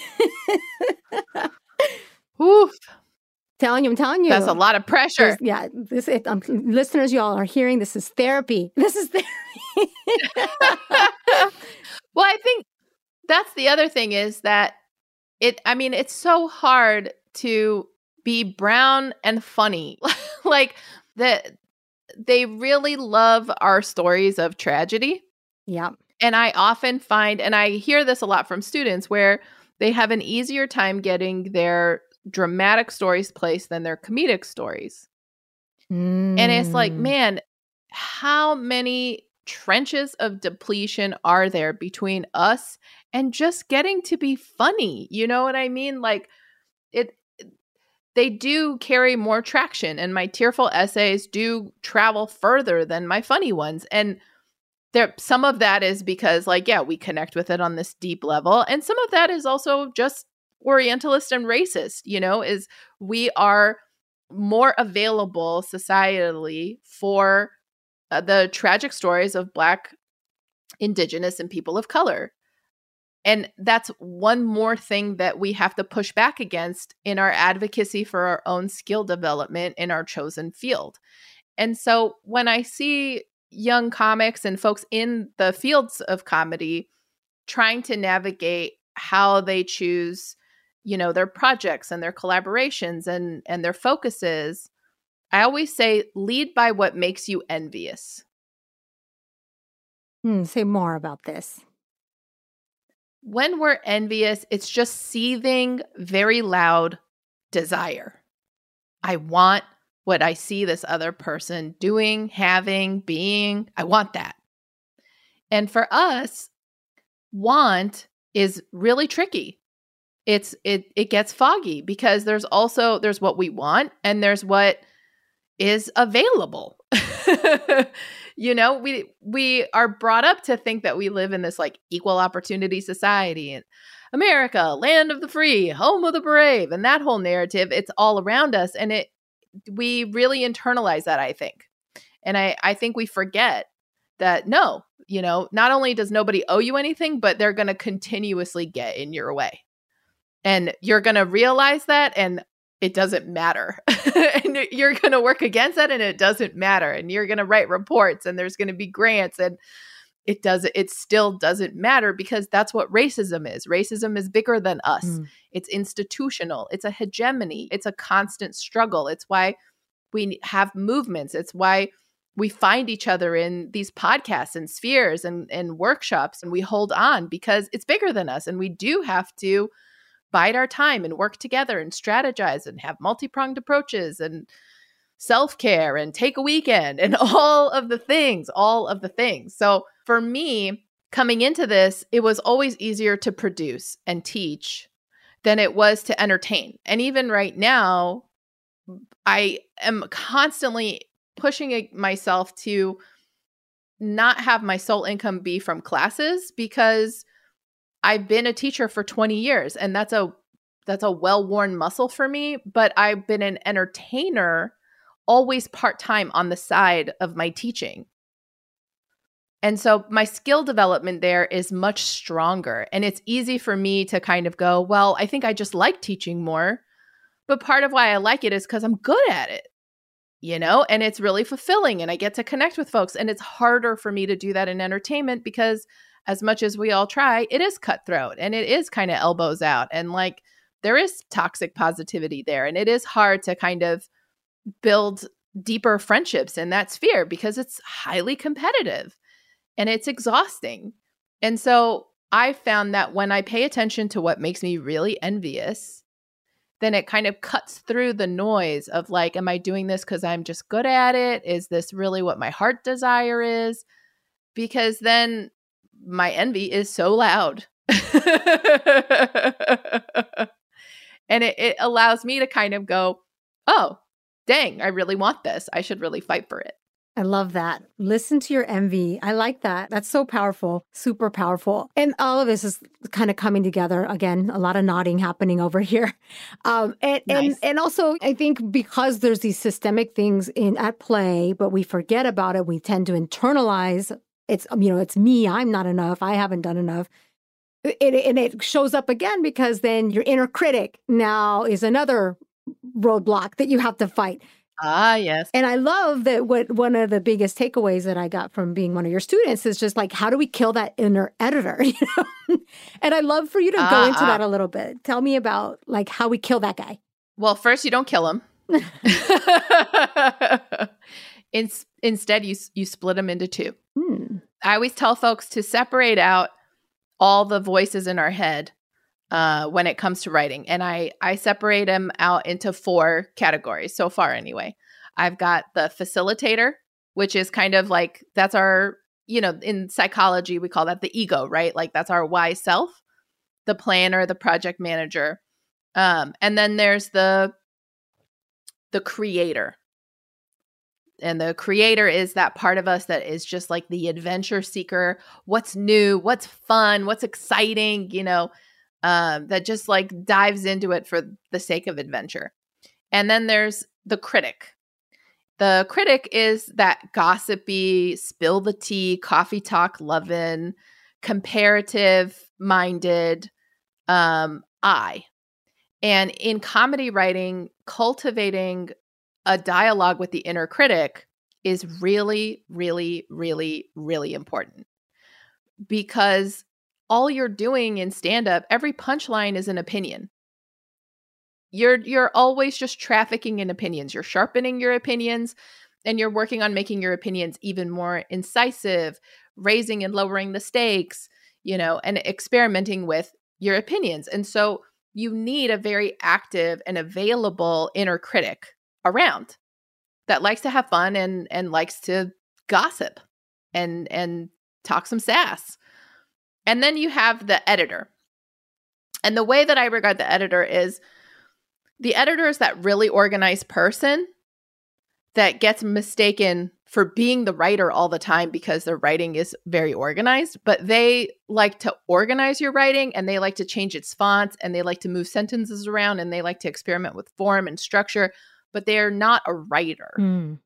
[2.42, 2.72] Oof
[3.60, 4.30] telling you, I'm telling you.
[4.30, 5.38] That's a lot of pressure.
[5.40, 7.80] yeah, this it, um, listeners, y'all are hearing.
[7.80, 8.72] This is therapy.
[8.80, 9.30] This is therapy.
[12.14, 12.66] well, I think
[13.28, 14.74] that's the other thing is that
[15.40, 15.62] it.
[15.66, 17.88] I mean, it's so hard to
[18.24, 20.00] be brown and funny.
[20.44, 20.76] like
[21.18, 21.58] that,
[22.18, 25.24] they really love our stories of tragedy.
[25.68, 25.92] Yeah,
[26.22, 29.40] and I often find, and I hear this a lot from students where
[29.80, 35.08] they have an easier time getting their dramatic stories place than their comedic stories.
[35.92, 36.40] Mm.
[36.40, 37.00] And it's like, mm.
[37.00, 37.42] man,
[37.92, 42.78] how many trenches of depletion are there between us
[43.14, 45.08] and just getting to be funny?
[45.10, 46.02] You know what I mean?
[46.02, 46.30] Like
[46.92, 47.16] it
[48.16, 53.52] they do carry more traction and my tearful essays do travel further than my funny
[53.52, 54.20] ones and
[54.94, 58.24] there some of that is because like yeah we connect with it on this deep
[58.24, 60.26] level and some of that is also just
[60.66, 62.68] orientalist and racist you know is
[63.00, 63.78] we are
[64.32, 67.52] more available societally for
[68.12, 69.96] uh, the tragic stories of black
[70.80, 72.32] indigenous and people of color.
[73.26, 78.04] And that's one more thing that we have to push back against in our advocacy
[78.04, 81.00] for our own skill development in our chosen field.
[81.58, 86.88] And so when i see young comics and folks in the fields of comedy
[87.48, 90.36] trying to navigate how they choose
[90.90, 94.70] you know their projects and their collaborations and and their focuses
[95.32, 98.24] i always say lead by what makes you envious
[100.24, 101.62] hmm, say more about this
[103.22, 106.98] when we're envious it's just seething very loud
[107.52, 108.22] desire
[109.04, 109.64] i want
[110.10, 113.70] what I see this other person doing, having, being.
[113.78, 114.36] I want that.
[115.52, 116.50] And for us,
[117.32, 119.59] want is really tricky.
[120.30, 124.78] It's it it gets foggy because there's also there's what we want and there's what
[125.58, 126.78] is available.
[128.36, 131.80] you know, we we are brought up to think that we live in this like
[131.90, 133.66] equal opportunity society and
[134.14, 138.22] America, land of the free, home of the brave, and that whole narrative, it's all
[138.22, 139.08] around us and it
[139.72, 141.64] we really internalize that, I think.
[142.22, 143.66] And I, I think we forget
[144.20, 147.74] that no, you know, not only does nobody owe you anything, but they're going to
[147.74, 149.62] continuously get in your way.
[150.44, 152.44] And you're going to realize that and
[152.82, 153.78] it doesn't matter.
[154.16, 156.92] and you're going to work against that and it doesn't matter.
[156.92, 159.58] And you're going to write reports and there's going to be grants and
[160.30, 164.80] it does it still doesn't matter because that's what racism is racism is bigger than
[164.84, 165.26] us mm.
[165.52, 169.56] it's institutional it's a hegemony it's a constant struggle it's why
[170.14, 171.90] we have movements it's why
[172.36, 176.92] we find each other in these podcasts and spheres and, and workshops and we hold
[176.92, 179.68] on because it's bigger than us and we do have to
[180.32, 184.48] bide our time and work together and strategize and have multi-pronged approaches and
[185.18, 189.56] self care and take a weekend and all of the things, all of the things.
[189.56, 194.90] So for me, coming into this, it was always easier to produce and teach
[195.44, 196.78] than it was to entertain.
[196.86, 198.26] And even right now,
[199.26, 201.02] I am constantly
[201.38, 202.98] pushing myself to
[204.00, 207.26] not have my sole income be from classes because
[208.04, 210.34] I've been a teacher for 20 years and that's a
[210.86, 214.74] that's a well-worn muscle for me, but I've been an entertainer
[215.28, 218.08] always part time on the side of my teaching.
[219.62, 222.88] And so my skill development there is much stronger.
[222.92, 226.02] And it's easy for me to kind of go, well, I think I just like
[226.02, 226.82] teaching more.
[227.48, 229.68] But part of why I like it is because I'm good at it,
[230.40, 233.16] you know, and it's really fulfilling and I get to connect with folks.
[233.16, 235.86] And it's harder for me to do that in entertainment because
[236.30, 239.64] as much as we all try, it is cutthroat and it is kind of elbows
[239.64, 239.88] out.
[239.92, 240.44] And like
[240.84, 242.68] there is toxic positivity there.
[242.68, 244.08] And it is hard to kind of
[244.84, 245.26] build
[245.64, 249.18] deeper friendships in that sphere because it's highly competitive
[249.76, 250.94] and it's exhausting.
[251.42, 256.04] And so I found that when I pay attention to what makes me really envious,
[256.80, 260.24] then it kind of cuts through the noise of like, am I doing this because
[260.24, 261.44] I'm just good at it?
[261.44, 263.84] Is this really what my heart desire is?
[264.54, 265.50] Because then
[266.06, 267.66] my envy is so loud.
[267.88, 268.04] and
[271.44, 273.20] it, it allows me to kind of go,
[273.68, 274.00] oh,
[274.48, 275.70] dang, I really want this.
[275.74, 276.76] I should really fight for it.
[277.20, 277.84] I love that.
[277.98, 279.20] Listen to your envy.
[279.22, 279.90] I like that.
[279.90, 281.92] That's so powerful, super powerful.
[281.98, 282.80] And all of this is
[283.12, 284.06] kind of coming together.
[284.06, 286.14] Again, a lot of nodding happening over here.
[286.64, 287.44] Um, and, nice.
[287.44, 291.84] and, and also, I think because there's these systemic things in at play, but we
[291.84, 294.18] forget about it, we tend to internalize
[294.50, 295.48] it's, you know, it's me.
[295.48, 296.22] I'm not enough.
[296.22, 297.08] I haven't done enough.
[297.84, 302.36] It, and it shows up again because then your inner critic now is another
[302.98, 304.42] roadblock that you have to fight.
[304.82, 305.50] Ah, yes.
[305.54, 308.96] And I love that what one of the biggest takeaways that I got from being
[308.96, 311.94] one of your students is just like how do we kill that inner editor, you
[312.18, 312.58] know?
[313.02, 314.28] and I love for you to go ah, into ah.
[314.28, 315.04] that a little bit.
[315.04, 317.00] Tell me about like how we kill that guy.
[317.38, 318.42] Well, first you don't kill him.
[321.52, 321.68] In,
[322.04, 323.74] instead you you split him into two.
[324.64, 326.50] I always tell folks to separate out
[327.20, 328.72] all the voices in our head
[329.32, 330.68] uh, when it comes to writing.
[330.68, 334.76] And I, I separate them out into four categories so far, anyway.
[335.18, 336.74] I've got the facilitator,
[337.14, 341.20] which is kind of like that's our, you know, in psychology, we call that the
[341.20, 341.76] ego, right?
[341.76, 342.90] Like that's our why self,
[343.66, 345.40] the planner, the project manager.
[345.96, 347.54] Um, and then there's the
[348.92, 349.76] the creator.
[351.22, 355.20] And the creator is that part of us that is just like the adventure seeker.
[355.46, 356.18] What's new?
[356.18, 357.06] What's fun?
[357.06, 358.12] What's exciting?
[358.12, 358.52] You know
[359.04, 362.52] um, that just like dives into it for the sake of adventure.
[363.12, 364.74] And then there's the critic.
[365.58, 370.74] The critic is that gossipy spill the tea coffee talk loving
[371.22, 373.52] comparative minded
[374.08, 375.26] um, eye.
[376.02, 378.90] And in comedy writing cultivating
[379.50, 381.28] a dialogue with the inner critic
[381.64, 384.86] is really, really, really, really important
[385.88, 386.64] because
[387.10, 390.30] all you're doing in stand up, every punchline is an opinion.
[391.72, 394.14] You're you're always just trafficking in opinions.
[394.14, 395.56] You're sharpening your opinions
[396.06, 399.20] and you're working on making your opinions even more incisive,
[399.56, 401.28] raising and lowering the stakes,
[401.64, 404.28] you know, and experimenting with your opinions.
[404.28, 404.84] And so
[405.16, 409.58] you need a very active and available inner critic around
[410.28, 412.32] that likes to have fun and and likes to
[412.68, 413.20] gossip
[413.74, 414.50] and and
[414.84, 415.78] talk some sass.
[416.66, 418.10] And then you have the editor.
[419.24, 421.02] And the way that I regard the editor is
[422.00, 424.28] the editor is that really organized person
[425.36, 429.94] that gets mistaken for being the writer all the time because their writing is very
[429.94, 434.58] organized, but they like to organize your writing and they like to change its fonts
[434.62, 437.80] and they like to move sentences around and they like to experiment with form and
[437.80, 438.34] structure
[438.74, 440.12] but they're not a writer.
[440.18, 440.60] Mm.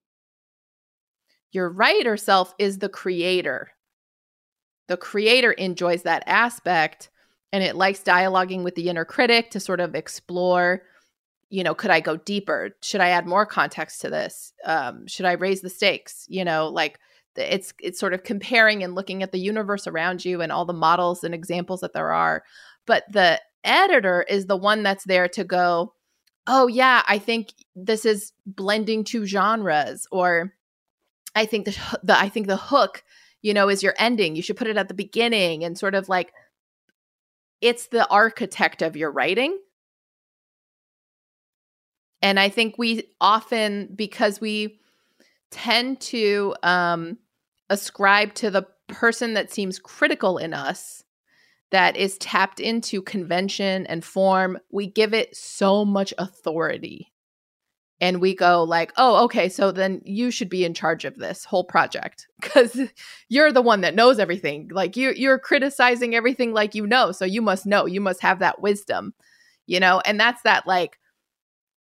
[1.51, 3.71] Your writer self is the creator.
[4.87, 7.09] The creator enjoys that aspect
[7.53, 10.81] and it likes dialoguing with the inner critic to sort of explore
[11.49, 15.27] you know could i go deeper should i add more context to this um, should
[15.27, 16.99] i raise the stakes you know like
[17.35, 20.73] it's it's sort of comparing and looking at the universe around you and all the
[20.73, 22.43] models and examples that there are
[22.87, 25.93] but the editor is the one that's there to go
[26.47, 30.53] oh yeah i think this is blending two genres or
[31.35, 33.03] i think the, the i think the hook
[33.43, 34.35] you know is your ending.
[34.35, 36.33] You should put it at the beginning and sort of like
[37.61, 39.59] it's the architect of your writing.
[42.23, 44.79] And i think we often because we
[45.51, 47.19] tend to um
[47.69, 51.02] ascribe to the person that seems critical in us
[51.73, 57.11] that is tapped into convention and form, we give it so much authority.
[57.99, 61.45] And we go like, "Oh, okay, so then you should be in charge of this
[61.45, 62.79] whole project cuz
[63.27, 64.69] you're the one that knows everything.
[64.71, 67.87] Like you you're criticizing everything like you know, so you must know.
[67.87, 69.13] You must have that wisdom."
[69.65, 70.99] You know, and that's that like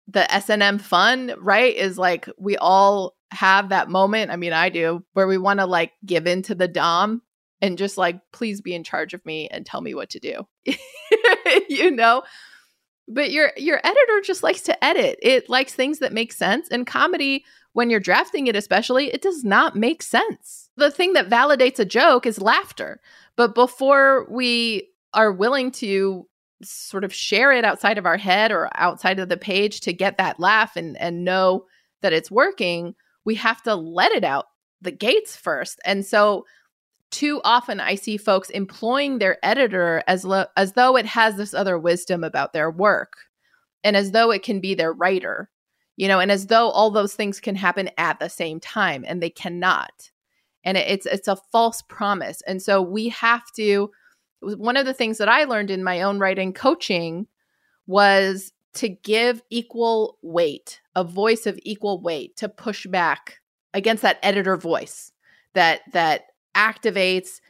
[0.09, 1.75] the S&M fun, right?
[1.75, 4.31] Is like we all have that moment.
[4.31, 7.23] I mean, I do, where we want to like give in to the dom
[7.63, 10.47] and just like please be in charge of me and tell me what to do
[11.69, 12.23] you know?
[13.09, 15.19] But your your editor just likes to edit.
[15.23, 19.45] It likes things that make sense and comedy when you're drafting it especially it does
[19.45, 20.71] not make sense.
[20.77, 23.01] The thing that validates a joke is laughter
[23.37, 26.27] but before we are willing to
[26.63, 30.19] sort of share it outside of our head or outside of the page to get
[30.19, 31.65] that laugh and and know
[32.03, 32.95] that it's working
[33.25, 34.47] we have to let it out
[34.81, 35.81] the gates first.
[35.85, 36.45] And so
[37.13, 41.55] too often I see folks employing their editor as lo- as though it has this
[41.55, 43.13] other wisdom about their work
[43.85, 45.51] and as though it can be their writer.
[45.97, 49.23] You know, and as though all those things can happen at the same time and
[49.23, 50.11] they cannot.
[50.65, 52.43] And it, it's it's a false promise.
[52.47, 53.91] And so we have to
[54.41, 57.27] one of the things that I learned in my own writing coaching
[57.87, 63.41] was to give equal weight, a voice of equal weight to push back
[63.75, 65.13] against that editor voice
[65.55, 66.23] that that
[66.55, 67.41] activates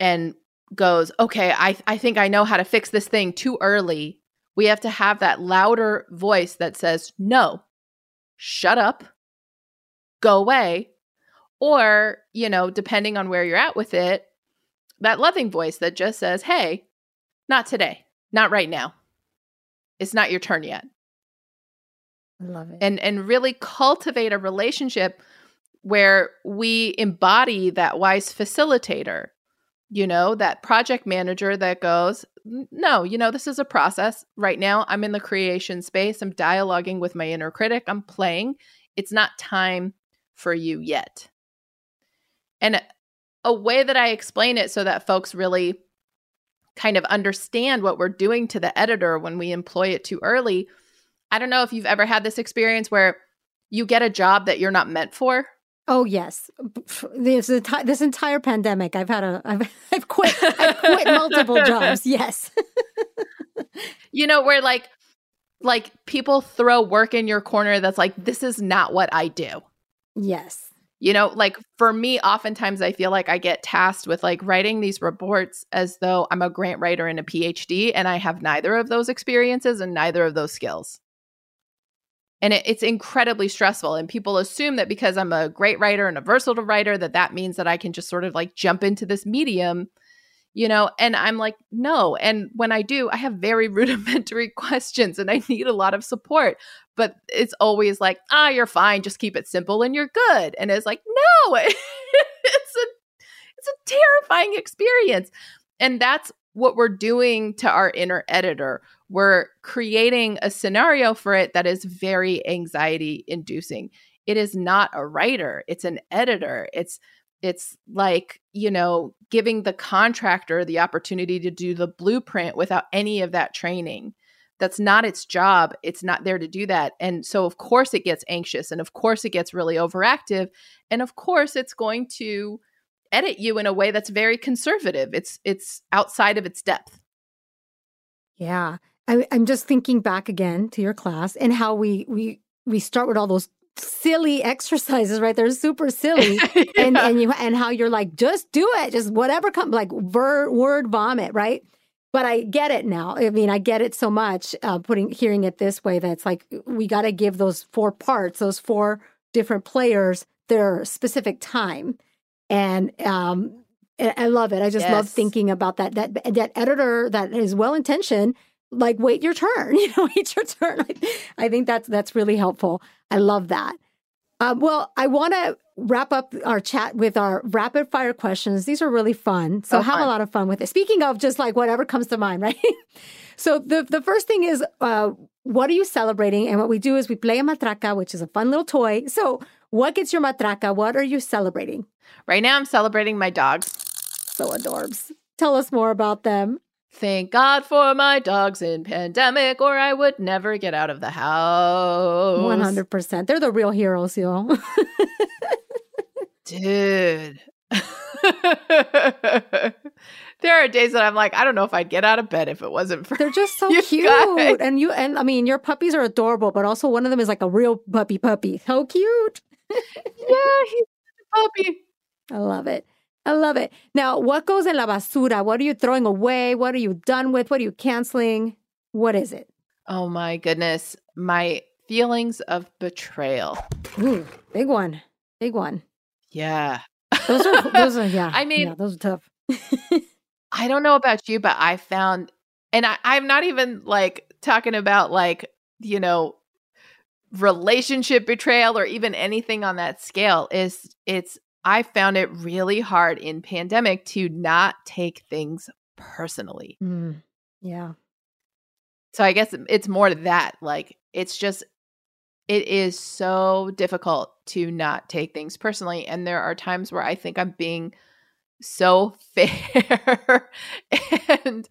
[0.00, 0.34] and
[0.74, 4.18] goes, okay, I, I think I know how to fix this thing too early.
[4.56, 7.62] We have to have that louder voice that says, no,
[8.36, 9.04] shut up,
[10.20, 10.90] go away.
[11.60, 14.26] Or, you know, depending on where you're at with it,
[15.00, 16.84] that loving voice that just says, hey,
[17.48, 18.94] not today, not right now.
[19.98, 20.84] It's not your turn yet.
[22.42, 22.78] I love it.
[22.80, 25.22] And and really cultivate a relationship
[25.84, 29.26] where we embody that wise facilitator,
[29.90, 32.24] you know, that project manager that goes,
[32.72, 34.24] no, you know, this is a process.
[34.34, 36.22] Right now, I'm in the creation space.
[36.22, 37.84] I'm dialoguing with my inner critic.
[37.86, 38.54] I'm playing.
[38.96, 39.92] It's not time
[40.34, 41.28] for you yet.
[42.62, 42.82] And
[43.44, 45.78] a way that I explain it so that folks really
[46.76, 50.66] kind of understand what we're doing to the editor when we employ it too early.
[51.30, 53.18] I don't know if you've ever had this experience where
[53.68, 55.46] you get a job that you're not meant for
[55.86, 56.50] Oh yes,
[57.14, 57.48] this
[57.84, 62.06] this entire pandemic, I've had a I've I've quit I've quit multiple jobs.
[62.14, 62.50] Yes,
[64.12, 64.88] you know where like
[65.60, 69.62] like people throw work in your corner that's like this is not what I do.
[70.16, 70.68] Yes.
[71.00, 74.80] You know, like for me, oftentimes I feel like I get tasked with like writing
[74.80, 78.74] these reports as though I'm a grant writer and a PhD, and I have neither
[78.76, 81.00] of those experiences and neither of those skills.
[82.44, 83.94] And it, it's incredibly stressful.
[83.94, 87.32] And people assume that because I'm a great writer and a versatile writer, that that
[87.32, 89.88] means that I can just sort of like jump into this medium
[90.56, 90.88] you know?
[91.00, 92.14] And i'm like no.
[92.16, 96.04] And when i do i have very rudimentary questions and i need a lot of
[96.04, 96.58] support.
[96.96, 99.02] But it's always like ah you're fine.
[99.02, 100.54] Just keep it simple and you're good.
[100.58, 101.58] And it's like no.
[102.46, 102.86] It's a
[103.58, 105.30] it's a terrifying experience.
[105.80, 111.52] And that's what we're doing to our inner editor we're creating a scenario for it
[111.52, 113.90] that is very anxiety inducing
[114.26, 116.98] it is not a writer it's an editor it's
[117.44, 123.20] it's like, you know, giving the contractor the opportunity to do the blueprint without any
[123.20, 124.14] of that training.
[124.58, 125.74] That's not its job.
[125.82, 126.94] It's not there to do that.
[127.00, 130.48] And so, of course, it gets anxious and of course, it gets really overactive.
[130.90, 132.60] And of course, it's going to
[133.12, 135.14] edit you in a way that's very conservative.
[135.14, 137.00] It's it's outside of its depth.
[138.36, 138.78] Yeah.
[139.06, 143.08] I, I'm just thinking back again to your class and how we we we start
[143.08, 145.36] with all those silly exercises, right?
[145.36, 146.64] They're super silly, yeah.
[146.78, 150.50] and and you and how you're like, just do it, just whatever comes, like ver,
[150.50, 151.62] word vomit, right?
[152.12, 153.16] But I get it now.
[153.16, 154.54] I mean, I get it so much.
[154.62, 158.38] Uh, putting hearing it this way, that's like we got to give those four parts,
[158.38, 159.00] those four
[159.32, 161.98] different players, their specific time,
[162.50, 163.64] and um,
[163.98, 164.62] I love it.
[164.62, 164.92] I just yes.
[164.92, 165.94] love thinking about that.
[165.94, 168.34] That that editor that is well intentioned
[168.78, 170.86] like wait your turn you know wait your turn
[171.38, 173.76] i think that's that's really helpful i love that
[174.40, 178.80] uh, well i want to wrap up our chat with our rapid fire questions these
[178.80, 180.02] are really fun so oh, have fun.
[180.02, 182.56] a lot of fun with it speaking of just like whatever comes to mind right
[183.36, 185.10] so the the first thing is uh,
[185.42, 188.22] what are you celebrating and what we do is we play a matraca which is
[188.22, 189.40] a fun little toy so
[189.74, 191.84] what gets your matraca what are you celebrating
[192.26, 193.72] right now i'm celebrating my dogs
[194.36, 196.60] so adorbs tell us more about them
[196.96, 201.10] Thank God for my dogs in pandemic, or I would never get out of the
[201.10, 202.38] house.
[202.38, 203.26] 100%.
[203.26, 204.48] They're the real heroes, yo.
[206.44, 207.40] Dude.
[210.40, 212.48] there are days that I'm like, I don't know if I'd get out of bed
[212.48, 214.06] if it wasn't for They're just so cute.
[214.06, 214.58] Guys.
[214.60, 217.28] And you and I mean your puppies are adorable, but also one of them is
[217.28, 218.58] like a real puppy puppy.
[218.64, 219.40] So cute.
[219.70, 221.78] Yeah, he's a puppy.
[222.32, 222.86] I love it.
[223.26, 223.72] I love it.
[223.94, 225.44] Now, what goes in la basura?
[225.44, 226.54] What are you throwing away?
[226.54, 227.50] What are you done with?
[227.50, 228.56] What are you canceling?
[228.92, 229.48] What is it?
[229.88, 230.96] Oh my goodness.
[231.16, 233.58] My feelings of betrayal.
[233.98, 235.00] Ooh, big one.
[235.40, 235.82] Big one.
[236.30, 236.80] Yeah.
[237.26, 238.30] Those are those are yeah.
[238.32, 239.30] I mean, yeah, those are tough.
[240.52, 242.30] I don't know about you, but I found
[242.72, 245.46] and I, I'm not even like talking about like,
[245.80, 246.36] you know,
[247.34, 253.18] relationship betrayal or even anything on that scale is it's I found it really hard
[253.18, 256.76] in pandemic to not take things personally.
[256.82, 257.22] Mm,
[257.62, 257.92] yeah.
[259.14, 260.56] So I guess it's more to that.
[260.60, 261.64] Like it's just
[262.46, 267.14] it is so difficult to not take things personally and there are times where I
[267.14, 267.94] think I'm being
[268.64, 270.50] so fair
[271.44, 271.68] and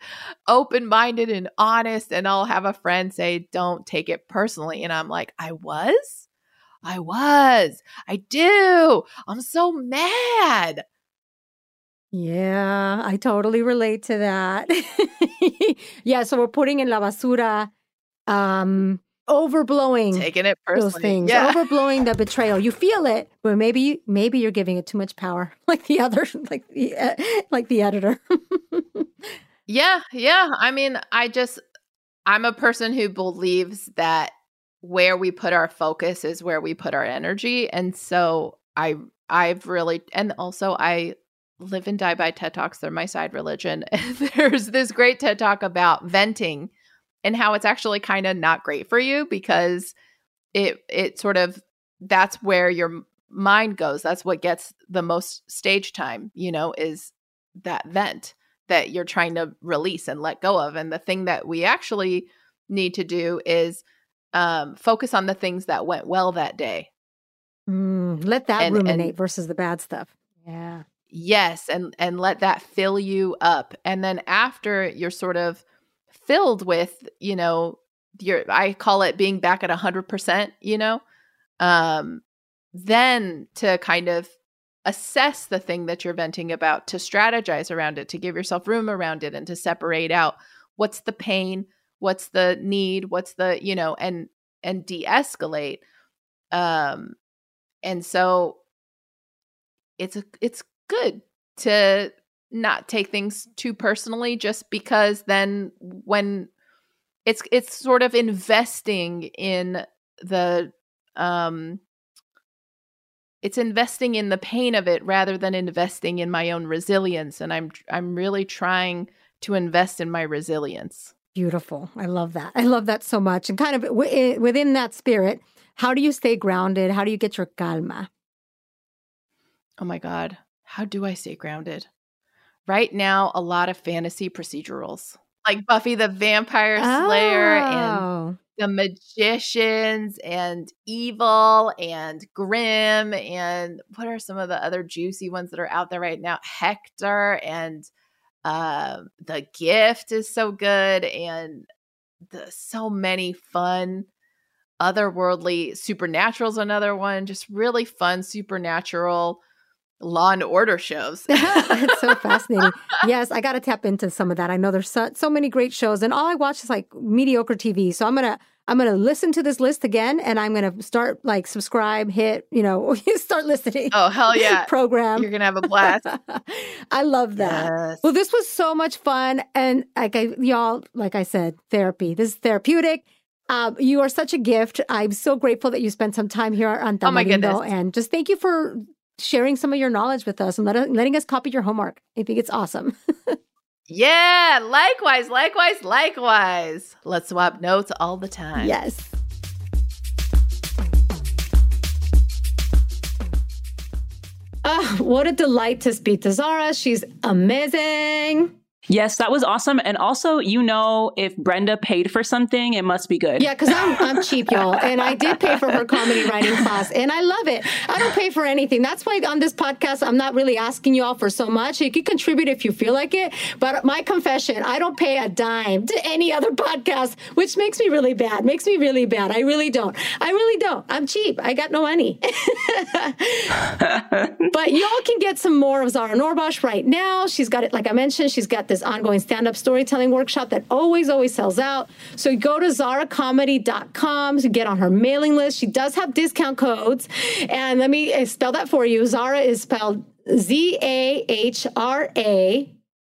[0.47, 5.09] open-minded and honest and I'll have a friend say don't take it personally and I'm
[5.09, 6.27] like I was
[6.83, 7.81] I was.
[8.07, 9.03] I do.
[9.27, 10.83] I'm so mad.
[12.11, 14.69] Yeah, I totally relate to that.
[16.03, 17.71] yeah, so we're putting in la basura
[18.27, 20.91] um overblowing taking it personally.
[20.91, 21.51] those things yeah.
[21.51, 22.59] overblowing the betrayal.
[22.59, 26.25] You feel it but maybe maybe you're giving it too much power like the other
[26.49, 27.15] like the uh,
[27.51, 28.19] like the editor.
[29.65, 30.49] Yeah yeah.
[30.59, 31.57] I mean i just
[32.25, 34.31] i'm a person who believes that
[34.81, 38.97] where we put our focus is where we put our energy and so i
[39.29, 41.15] i've really and also i
[41.59, 42.79] live and die by ted talks.
[42.79, 43.85] They're my side religion.
[44.35, 46.69] There's this great ted talk about venting
[47.23, 49.93] and how it's actually kind of not great for you because
[50.53, 51.61] it it sort of
[52.01, 57.11] that's where your mind goes that's what gets the most stage time you know is
[57.63, 58.33] that vent
[58.67, 62.27] that you're trying to release and let go of and the thing that we actually
[62.69, 63.83] need to do is
[64.33, 66.89] um, focus on the things that went well that day.
[67.69, 70.13] Mm, let that and, ruminate and, versus the bad stuff.
[70.45, 70.83] Yeah.
[71.15, 73.75] Yes, and and let that fill you up.
[73.85, 75.63] And then after you're sort of
[76.25, 77.79] filled with, you know,
[78.19, 81.01] your I call it being back at 100%, you know,
[81.59, 82.21] um
[82.73, 84.29] then to kind of
[84.85, 88.89] assess the thing that you're venting about, to strategize around it, to give yourself room
[88.89, 90.35] around it and to separate out
[90.75, 91.65] what's the pain,
[91.99, 94.29] what's the need what's the you know and
[94.63, 95.79] and de-escalate.
[96.51, 97.15] Um
[97.83, 98.57] and so
[99.99, 101.21] it's a it's good
[101.57, 102.11] to
[102.53, 106.47] not take things too personally just because then when
[107.25, 109.85] it's it's sort of investing in
[110.21, 110.71] the
[111.15, 111.79] um
[113.41, 117.41] it's investing in the pain of it rather than investing in my own resilience.
[117.41, 119.09] And i'm i'm really trying
[119.41, 121.13] to invest in my resilience.
[121.35, 121.89] Beautiful.
[121.95, 122.51] I love that.
[122.55, 123.49] I love that so much.
[123.49, 125.41] And kind of w- eh, within that spirit
[125.75, 126.91] how do you stay grounded?
[126.91, 128.11] How do you get your calma?
[129.79, 130.37] Oh my god.
[130.63, 131.87] How do i stay grounded
[132.67, 138.27] right now a lot of fantasy procedurals like buffy the vampire slayer oh.
[138.27, 145.29] and the magicians and evil and Grimm and what are some of the other juicy
[145.29, 147.83] ones that are out there right now hector and
[148.45, 151.65] uh, the gift is so good and
[152.29, 154.05] the so many fun
[154.81, 159.39] otherworldly supernatural's another one just really fun supernatural
[160.03, 161.25] law and order shows.
[161.29, 162.71] it's so fascinating.
[163.07, 164.49] Yes, I got to tap into some of that.
[164.49, 167.55] I know there's so, so many great shows, and all I watch is like mediocre
[167.55, 167.93] TV.
[167.93, 171.47] So I'm gonna I'm gonna listen to this list again, and I'm gonna start like
[171.47, 173.89] subscribe, hit you know, start listening.
[173.93, 174.65] Oh hell yeah!
[174.67, 175.21] program.
[175.21, 176.07] You're gonna have a blast.
[176.91, 177.71] I love that.
[177.71, 177.99] Yes.
[178.03, 182.13] Well, this was so much fun, and like I, y'all, like I said, therapy.
[182.13, 183.03] This is therapeutic.
[183.49, 184.79] Um, you are such a gift.
[184.87, 187.61] I'm so grateful that you spent some time here on Tamarindo, oh my goodness.
[187.65, 188.77] and just thank you for
[189.19, 192.01] sharing some of your knowledge with us and let, letting us copy your homework.
[192.17, 192.95] I think it's awesome.
[193.87, 196.95] yeah, likewise, likewise, likewise.
[197.03, 198.67] Let's swap notes all the time.
[198.67, 199.09] Yes.
[204.65, 206.73] Oh, what a delight to speak to Zahra.
[206.73, 208.55] She's amazing.
[208.87, 209.79] Yes, that was awesome.
[209.83, 213.41] And also, you know, if Brenda paid for something, it must be good.
[213.41, 214.73] Yeah, because I'm, I'm cheap, y'all.
[214.83, 217.65] And I did pay for her comedy writing class, and I love it.
[217.89, 218.81] I don't pay for anything.
[218.81, 221.79] That's why on this podcast, I'm not really asking you all for so much.
[221.79, 223.33] You can contribute if you feel like it.
[223.59, 227.87] But my confession, I don't pay a dime to any other podcast, which makes me
[227.89, 228.43] really bad.
[228.45, 229.31] Makes me really bad.
[229.31, 229.95] I really don't.
[230.19, 230.85] I really don't.
[230.89, 231.39] I'm cheap.
[231.41, 232.19] I got no money.
[234.51, 237.25] but y'all can get some more of Zahra Noorbakhsh right now.
[237.27, 240.65] She's got it, like I mentioned, she's got this ongoing stand up storytelling workshop that
[240.71, 241.89] always, always sells out.
[242.15, 245.59] So go to zahracomedy.com to get on her mailing list.
[245.59, 247.07] She does have discount codes.
[247.49, 249.05] And let me uh, spell that for you.
[249.05, 250.03] Zahra is spelled
[250.37, 252.69] Z A H R A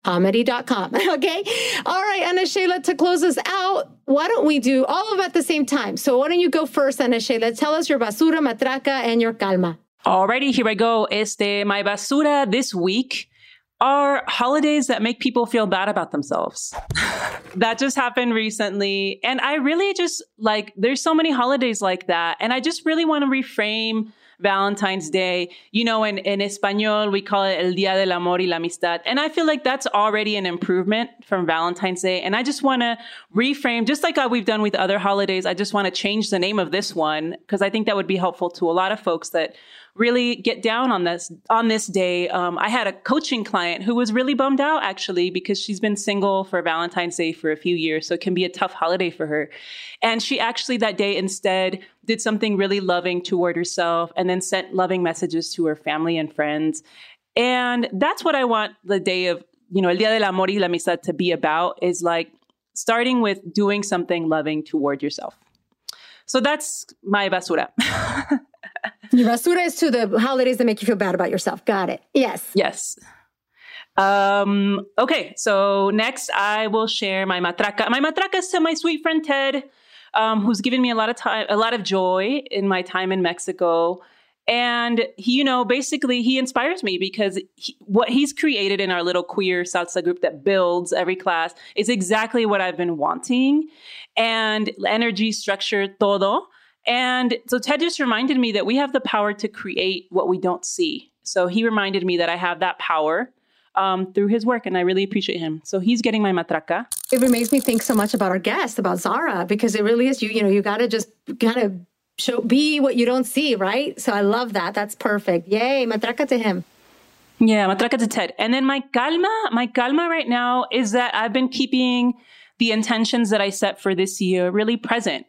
[0.04, 0.92] comedy.com.
[1.14, 1.44] Okay.
[1.86, 5.32] All right, Ana Sheila, to close us out, why don't we do all of at
[5.32, 5.96] the same time?
[5.96, 7.52] So why don't you go first, Ana Sheila?
[7.52, 9.78] Tell us your basura, matraca, and your calma.
[10.04, 11.04] Alrighty, here I go.
[11.04, 13.30] Este, my basura this week
[13.80, 16.74] are holidays that make people feel bad about themselves.
[17.56, 19.20] that just happened recently.
[19.24, 22.36] And I really just like, there's so many holidays like that.
[22.40, 25.50] And I just really want to reframe Valentine's Day.
[25.72, 29.00] You know, in, in Espanol, we call it El Día del Amor y la Amistad.
[29.04, 32.20] And I feel like that's already an improvement from Valentine's Day.
[32.22, 32.98] And I just want to
[33.34, 36.58] reframe, just like we've done with other holidays, I just want to change the name
[36.58, 39.30] of this one because I think that would be helpful to a lot of folks
[39.30, 39.54] that
[39.96, 42.28] really get down on this on this day.
[42.28, 45.96] Um, I had a coaching client who was really bummed out actually because she's been
[45.96, 49.10] single for Valentine's Day for a few years, so it can be a tough holiday
[49.10, 49.50] for her.
[50.02, 54.74] And she actually that day instead did something really loving toward herself, and then sent
[54.74, 56.82] loving messages to her family and friends.
[57.36, 60.58] And that's what I want the day of you know El Día del Amor y
[60.58, 62.32] la Amistad to be about is like
[62.74, 65.38] starting with doing something loving toward yourself.
[66.26, 67.68] So that's my basura.
[69.12, 71.64] Your basura is to the holidays that make you feel bad about yourself.
[71.64, 72.02] Got it.
[72.12, 72.50] Yes.
[72.54, 72.98] Yes.
[73.96, 77.88] Um, okay, so next I will share my matraca.
[77.90, 79.64] My matraca is to my sweet friend Ted,
[80.14, 83.12] um, who's given me a lot of time, a lot of joy in my time
[83.12, 84.00] in Mexico.
[84.46, 89.02] And he, you know, basically he inspires me because he, what he's created in our
[89.02, 93.68] little queer salsa group that builds every class is exactly what I've been wanting.
[94.16, 96.48] And energy, structure, todo.
[96.86, 100.38] And so Ted just reminded me that we have the power to create what we
[100.38, 101.10] don't see.
[101.22, 103.30] So he reminded me that I have that power
[103.74, 105.62] um, through his work, and I really appreciate him.
[105.64, 106.86] So he's getting my matraca.
[107.10, 110.22] It makes me think so much about our guest, about Zahra, because it really is
[110.22, 110.28] you.
[110.28, 111.08] You know, you got to just
[111.40, 111.74] kind of
[112.18, 113.98] show be what you don't see, right?
[114.00, 114.74] So I love that.
[114.74, 115.48] That's perfect.
[115.48, 116.64] Yay, matraca to him.
[117.40, 118.32] Yeah, matraca to Ted.
[118.38, 122.14] And then my calma, my calma right now is that I've been keeping
[122.58, 125.26] the intentions that I set for this year really present.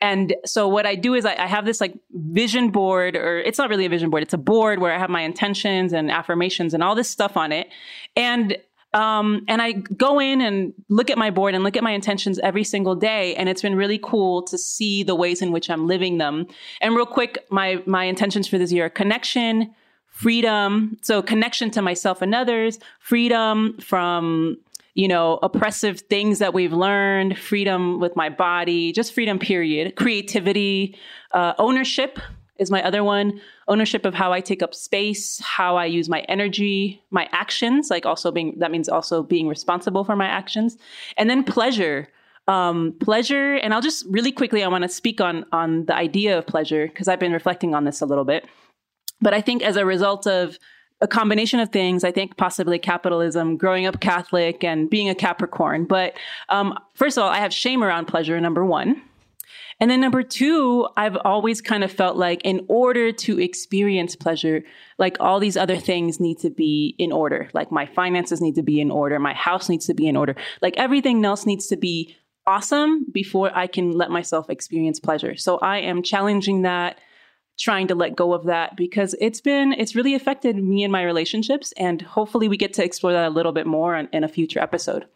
[0.00, 3.58] And so what I do is I, I, have this like vision board, or it's
[3.58, 6.72] not really a vision board, it's a board where I have my intentions and affirmations
[6.72, 7.68] and all this stuff on it.
[8.14, 8.56] And
[8.94, 12.38] Um, and I go in and look at my board and look at my intentions
[12.38, 13.34] every single day.
[13.36, 16.46] And it's been really cool to see the ways in which I'm living them.
[16.80, 19.74] And real quick, my, my intentions for this year are connection,
[20.10, 20.96] freedom.
[21.02, 24.56] So connection to myself and others, freedom from
[24.98, 29.94] you know, oppressive things that we've learned, freedom with my body, just freedom, period.
[29.94, 30.98] Creativity,
[31.30, 32.18] uh, ownership
[32.58, 33.40] is my other one.
[33.68, 38.06] Ownership of how I take up space, how I use my energy, my actions, like
[38.06, 40.76] also being, that means also being responsible for my actions.
[41.16, 42.08] And then pleasure.
[42.48, 46.38] Um, pleasure, and I'll just really quickly, I want to speak on on the idea
[46.38, 48.48] of pleasure because I've been reflecting on this a little bit.
[49.20, 50.58] But I think as a result of
[51.00, 52.04] a combination of things.
[52.04, 55.84] I think possibly capitalism, growing up Catholic, and being a Capricorn.
[55.84, 56.14] But
[56.48, 59.02] um, first of all, I have shame around pleasure, number one.
[59.80, 64.64] And then number two, I've always kind of felt like in order to experience pleasure,
[64.98, 67.48] like all these other things need to be in order.
[67.52, 69.20] Like my finances need to be in order.
[69.20, 70.34] My house needs to be in order.
[70.60, 75.36] Like everything else needs to be awesome before I can let myself experience pleasure.
[75.36, 76.98] So I am challenging that
[77.58, 81.02] trying to let go of that because it's been it's really affected me and my
[81.02, 84.28] relationships and hopefully we get to explore that a little bit more in, in a
[84.28, 85.06] future episode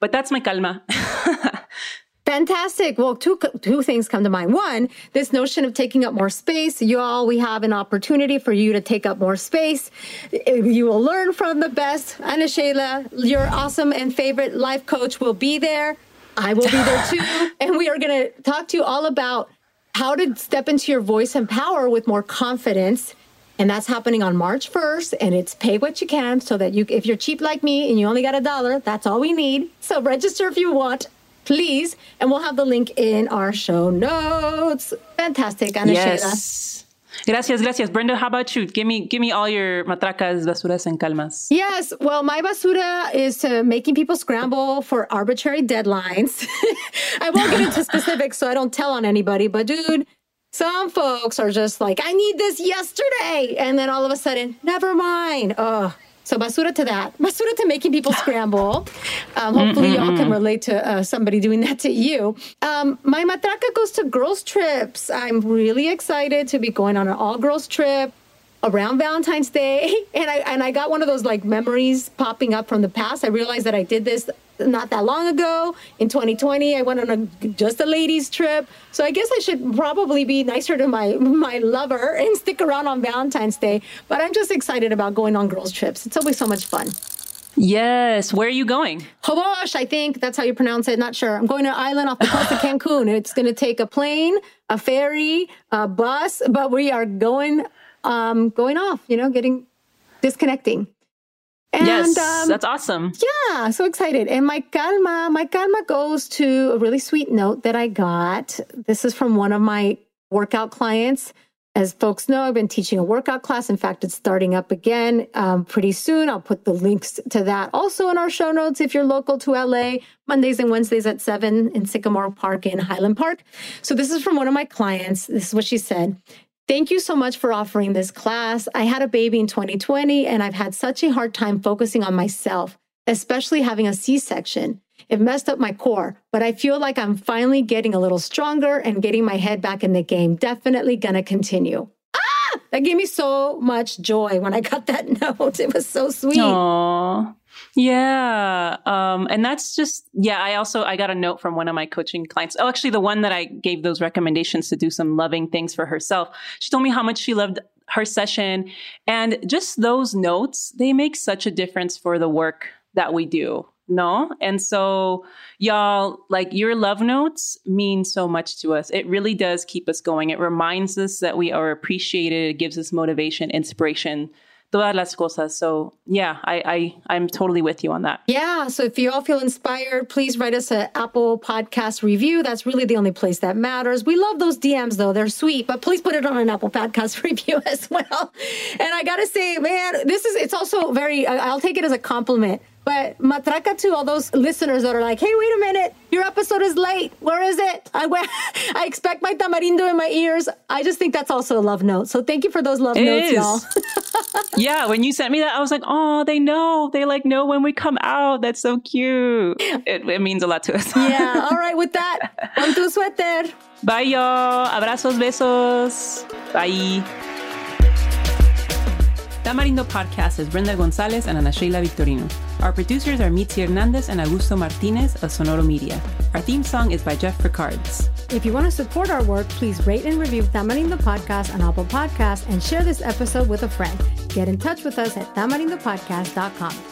[0.00, 0.82] but that's my calma
[2.24, 2.98] Fantastic.
[2.98, 4.54] Well, two two things come to mind.
[4.54, 6.80] One, this notion of taking up more space.
[6.80, 9.90] You all, we have an opportunity for you to take up more space.
[10.46, 12.20] You will learn from the best.
[12.20, 15.96] Ana Sheila, your awesome and favorite life coach, will be there.
[16.36, 19.50] I will be there too, and we are going to talk to you all about
[19.94, 23.14] how to step into your voice and power with more confidence.
[23.58, 25.14] And that's happening on March 1st.
[25.20, 28.00] And it's pay what you can so that you, if you're cheap like me and
[28.00, 29.70] you only got a dollar, that's all we need.
[29.80, 31.06] So register if you want,
[31.44, 31.96] please.
[32.18, 34.94] And we'll have the link in our show notes.
[35.16, 36.84] Fantastic, Ana yes.
[37.26, 37.90] Gracias, gracias.
[37.90, 38.66] Brenda, how about you?
[38.66, 41.46] Give me give me all your matracas, basuras, and calmas.
[41.50, 41.92] Yes.
[42.00, 46.46] Well, my basura is uh, making people scramble for arbitrary deadlines.
[47.20, 50.06] I won't get into specifics so I don't tell on anybody, but dude,
[50.52, 53.56] some folks are just like, I need this yesterday.
[53.56, 55.54] And then all of a sudden, never mind.
[55.58, 55.94] Oh,
[56.24, 58.86] so basura to that, basura to making people scramble.
[59.36, 62.34] Um, hopefully, mm y'all can relate to uh, somebody doing that to you.
[62.62, 65.10] Um, my matraca goes to girls trips.
[65.10, 68.12] I'm really excited to be going on an all girls trip
[68.62, 72.68] around Valentine's Day, and I and I got one of those like memories popping up
[72.68, 73.24] from the past.
[73.24, 76.76] I realized that I did this not that long ago in 2020.
[76.76, 80.44] I went on a just a ladies trip, so I guess I should probably be
[80.44, 83.82] nicer to my my lover and stick around on Valentine's Day.
[84.08, 86.06] But I'm just excited about going on girls trips.
[86.06, 86.90] It's always so much fun.
[87.54, 88.32] Yes.
[88.32, 89.04] Where are you going?
[89.24, 90.98] Hawash, I think that's how you pronounce it.
[90.98, 91.36] Not sure.
[91.36, 93.08] I'm going to an island off the coast of Cancun.
[93.08, 94.38] It's going to take a plane,
[94.70, 97.66] a ferry, a bus, but we are going
[98.04, 99.66] um, going off, you know, getting
[100.20, 100.86] disconnecting.
[101.72, 103.12] And, yes, um, that's awesome.
[103.50, 104.28] Yeah, so excited.
[104.28, 108.60] And my calma, my calma goes to a really sweet note that I got.
[108.86, 109.96] This is from one of my
[110.30, 111.32] workout clients.
[111.74, 113.70] As folks know, I've been teaching a workout class.
[113.70, 116.28] In fact, it's starting up again um, pretty soon.
[116.28, 119.52] I'll put the links to that also in our show notes if you're local to
[119.52, 119.94] LA,
[120.26, 123.42] Mondays and Wednesdays at 7 in Sycamore Park in Highland Park.
[123.80, 125.26] So, this is from one of my clients.
[125.28, 126.20] This is what she said.
[126.68, 128.68] Thank you so much for offering this class.
[128.74, 132.14] I had a baby in 2020 and I've had such a hard time focusing on
[132.14, 134.80] myself, especially having a C section.
[135.08, 138.78] It messed up my core, but I feel like I'm finally getting a little stronger
[138.78, 140.36] and getting my head back in the game.
[140.36, 141.88] Definitely gonna continue.
[142.72, 145.60] That gave me so much joy when I got that note.
[145.60, 146.38] It was so sweet.
[146.38, 147.34] Aww.
[147.74, 148.78] Yeah.
[148.86, 151.84] Um, and that's just, yeah, I also, I got a note from one of my
[151.84, 152.56] coaching clients.
[152.58, 155.84] Oh, actually the one that I gave those recommendations to do some loving things for
[155.84, 156.30] herself.
[156.60, 157.58] She told me how much she loved
[157.88, 158.70] her session
[159.06, 163.66] and just those notes, they make such a difference for the work that we do.
[163.88, 164.30] No.
[164.40, 165.24] And so,
[165.58, 168.90] y'all, like your love notes mean so much to us.
[168.90, 170.30] It really does keep us going.
[170.30, 172.50] It reminds us that we are appreciated.
[172.50, 174.30] It gives us motivation, inspiration
[174.72, 175.56] todas las cosas.
[175.56, 178.20] So yeah, I, I I'm totally with you on that.
[178.26, 178.68] Yeah.
[178.68, 182.42] So if you all feel inspired, please write us an Apple Podcast review.
[182.42, 184.04] That's really the only place that matters.
[184.04, 185.66] We love those DMs though; they're sweet.
[185.66, 188.32] But please put it on an Apple Podcast review as well.
[188.72, 191.26] And I gotta say, man, this is it's also very.
[191.26, 195.20] I'll take it as a compliment but matraca to all those listeners that are like,
[195.20, 197.12] hey, wait a minute, your episode is late.
[197.20, 197.90] Where is it?
[197.94, 198.06] I,
[198.74, 200.48] I expect my tamarindo in my ears.
[200.68, 202.08] I just think that's also a love note.
[202.08, 203.32] So thank you for those love it notes, is.
[203.34, 204.42] y'all.
[204.56, 206.90] yeah, when you sent me that, I was like, oh, they know.
[206.92, 208.42] They like know when we come out.
[208.42, 209.56] That's so cute.
[209.60, 210.94] It, it means a lot to us.
[210.96, 211.46] yeah.
[211.50, 211.76] All right.
[211.76, 213.52] With that, on tu suéter.
[213.82, 214.66] Bye, y'all.
[214.68, 216.24] Abrazos, besos.
[216.52, 217.31] Bye.
[219.44, 222.30] Tamarindo Podcast is Brenda Gonzalez and Ana Sheila Victorino.
[222.62, 226.00] Our producers are Mitzi Hernandez and Augusto Martinez of Sonoro Media.
[226.34, 228.08] Our theme song is by Jeff Ricards.
[228.30, 231.86] If you want to support our work, please rate and review Tamarindo Podcast on Apple
[231.86, 234.00] Podcasts and share this episode with a friend.
[234.28, 236.91] Get in touch with us at tamarindopodcast.com.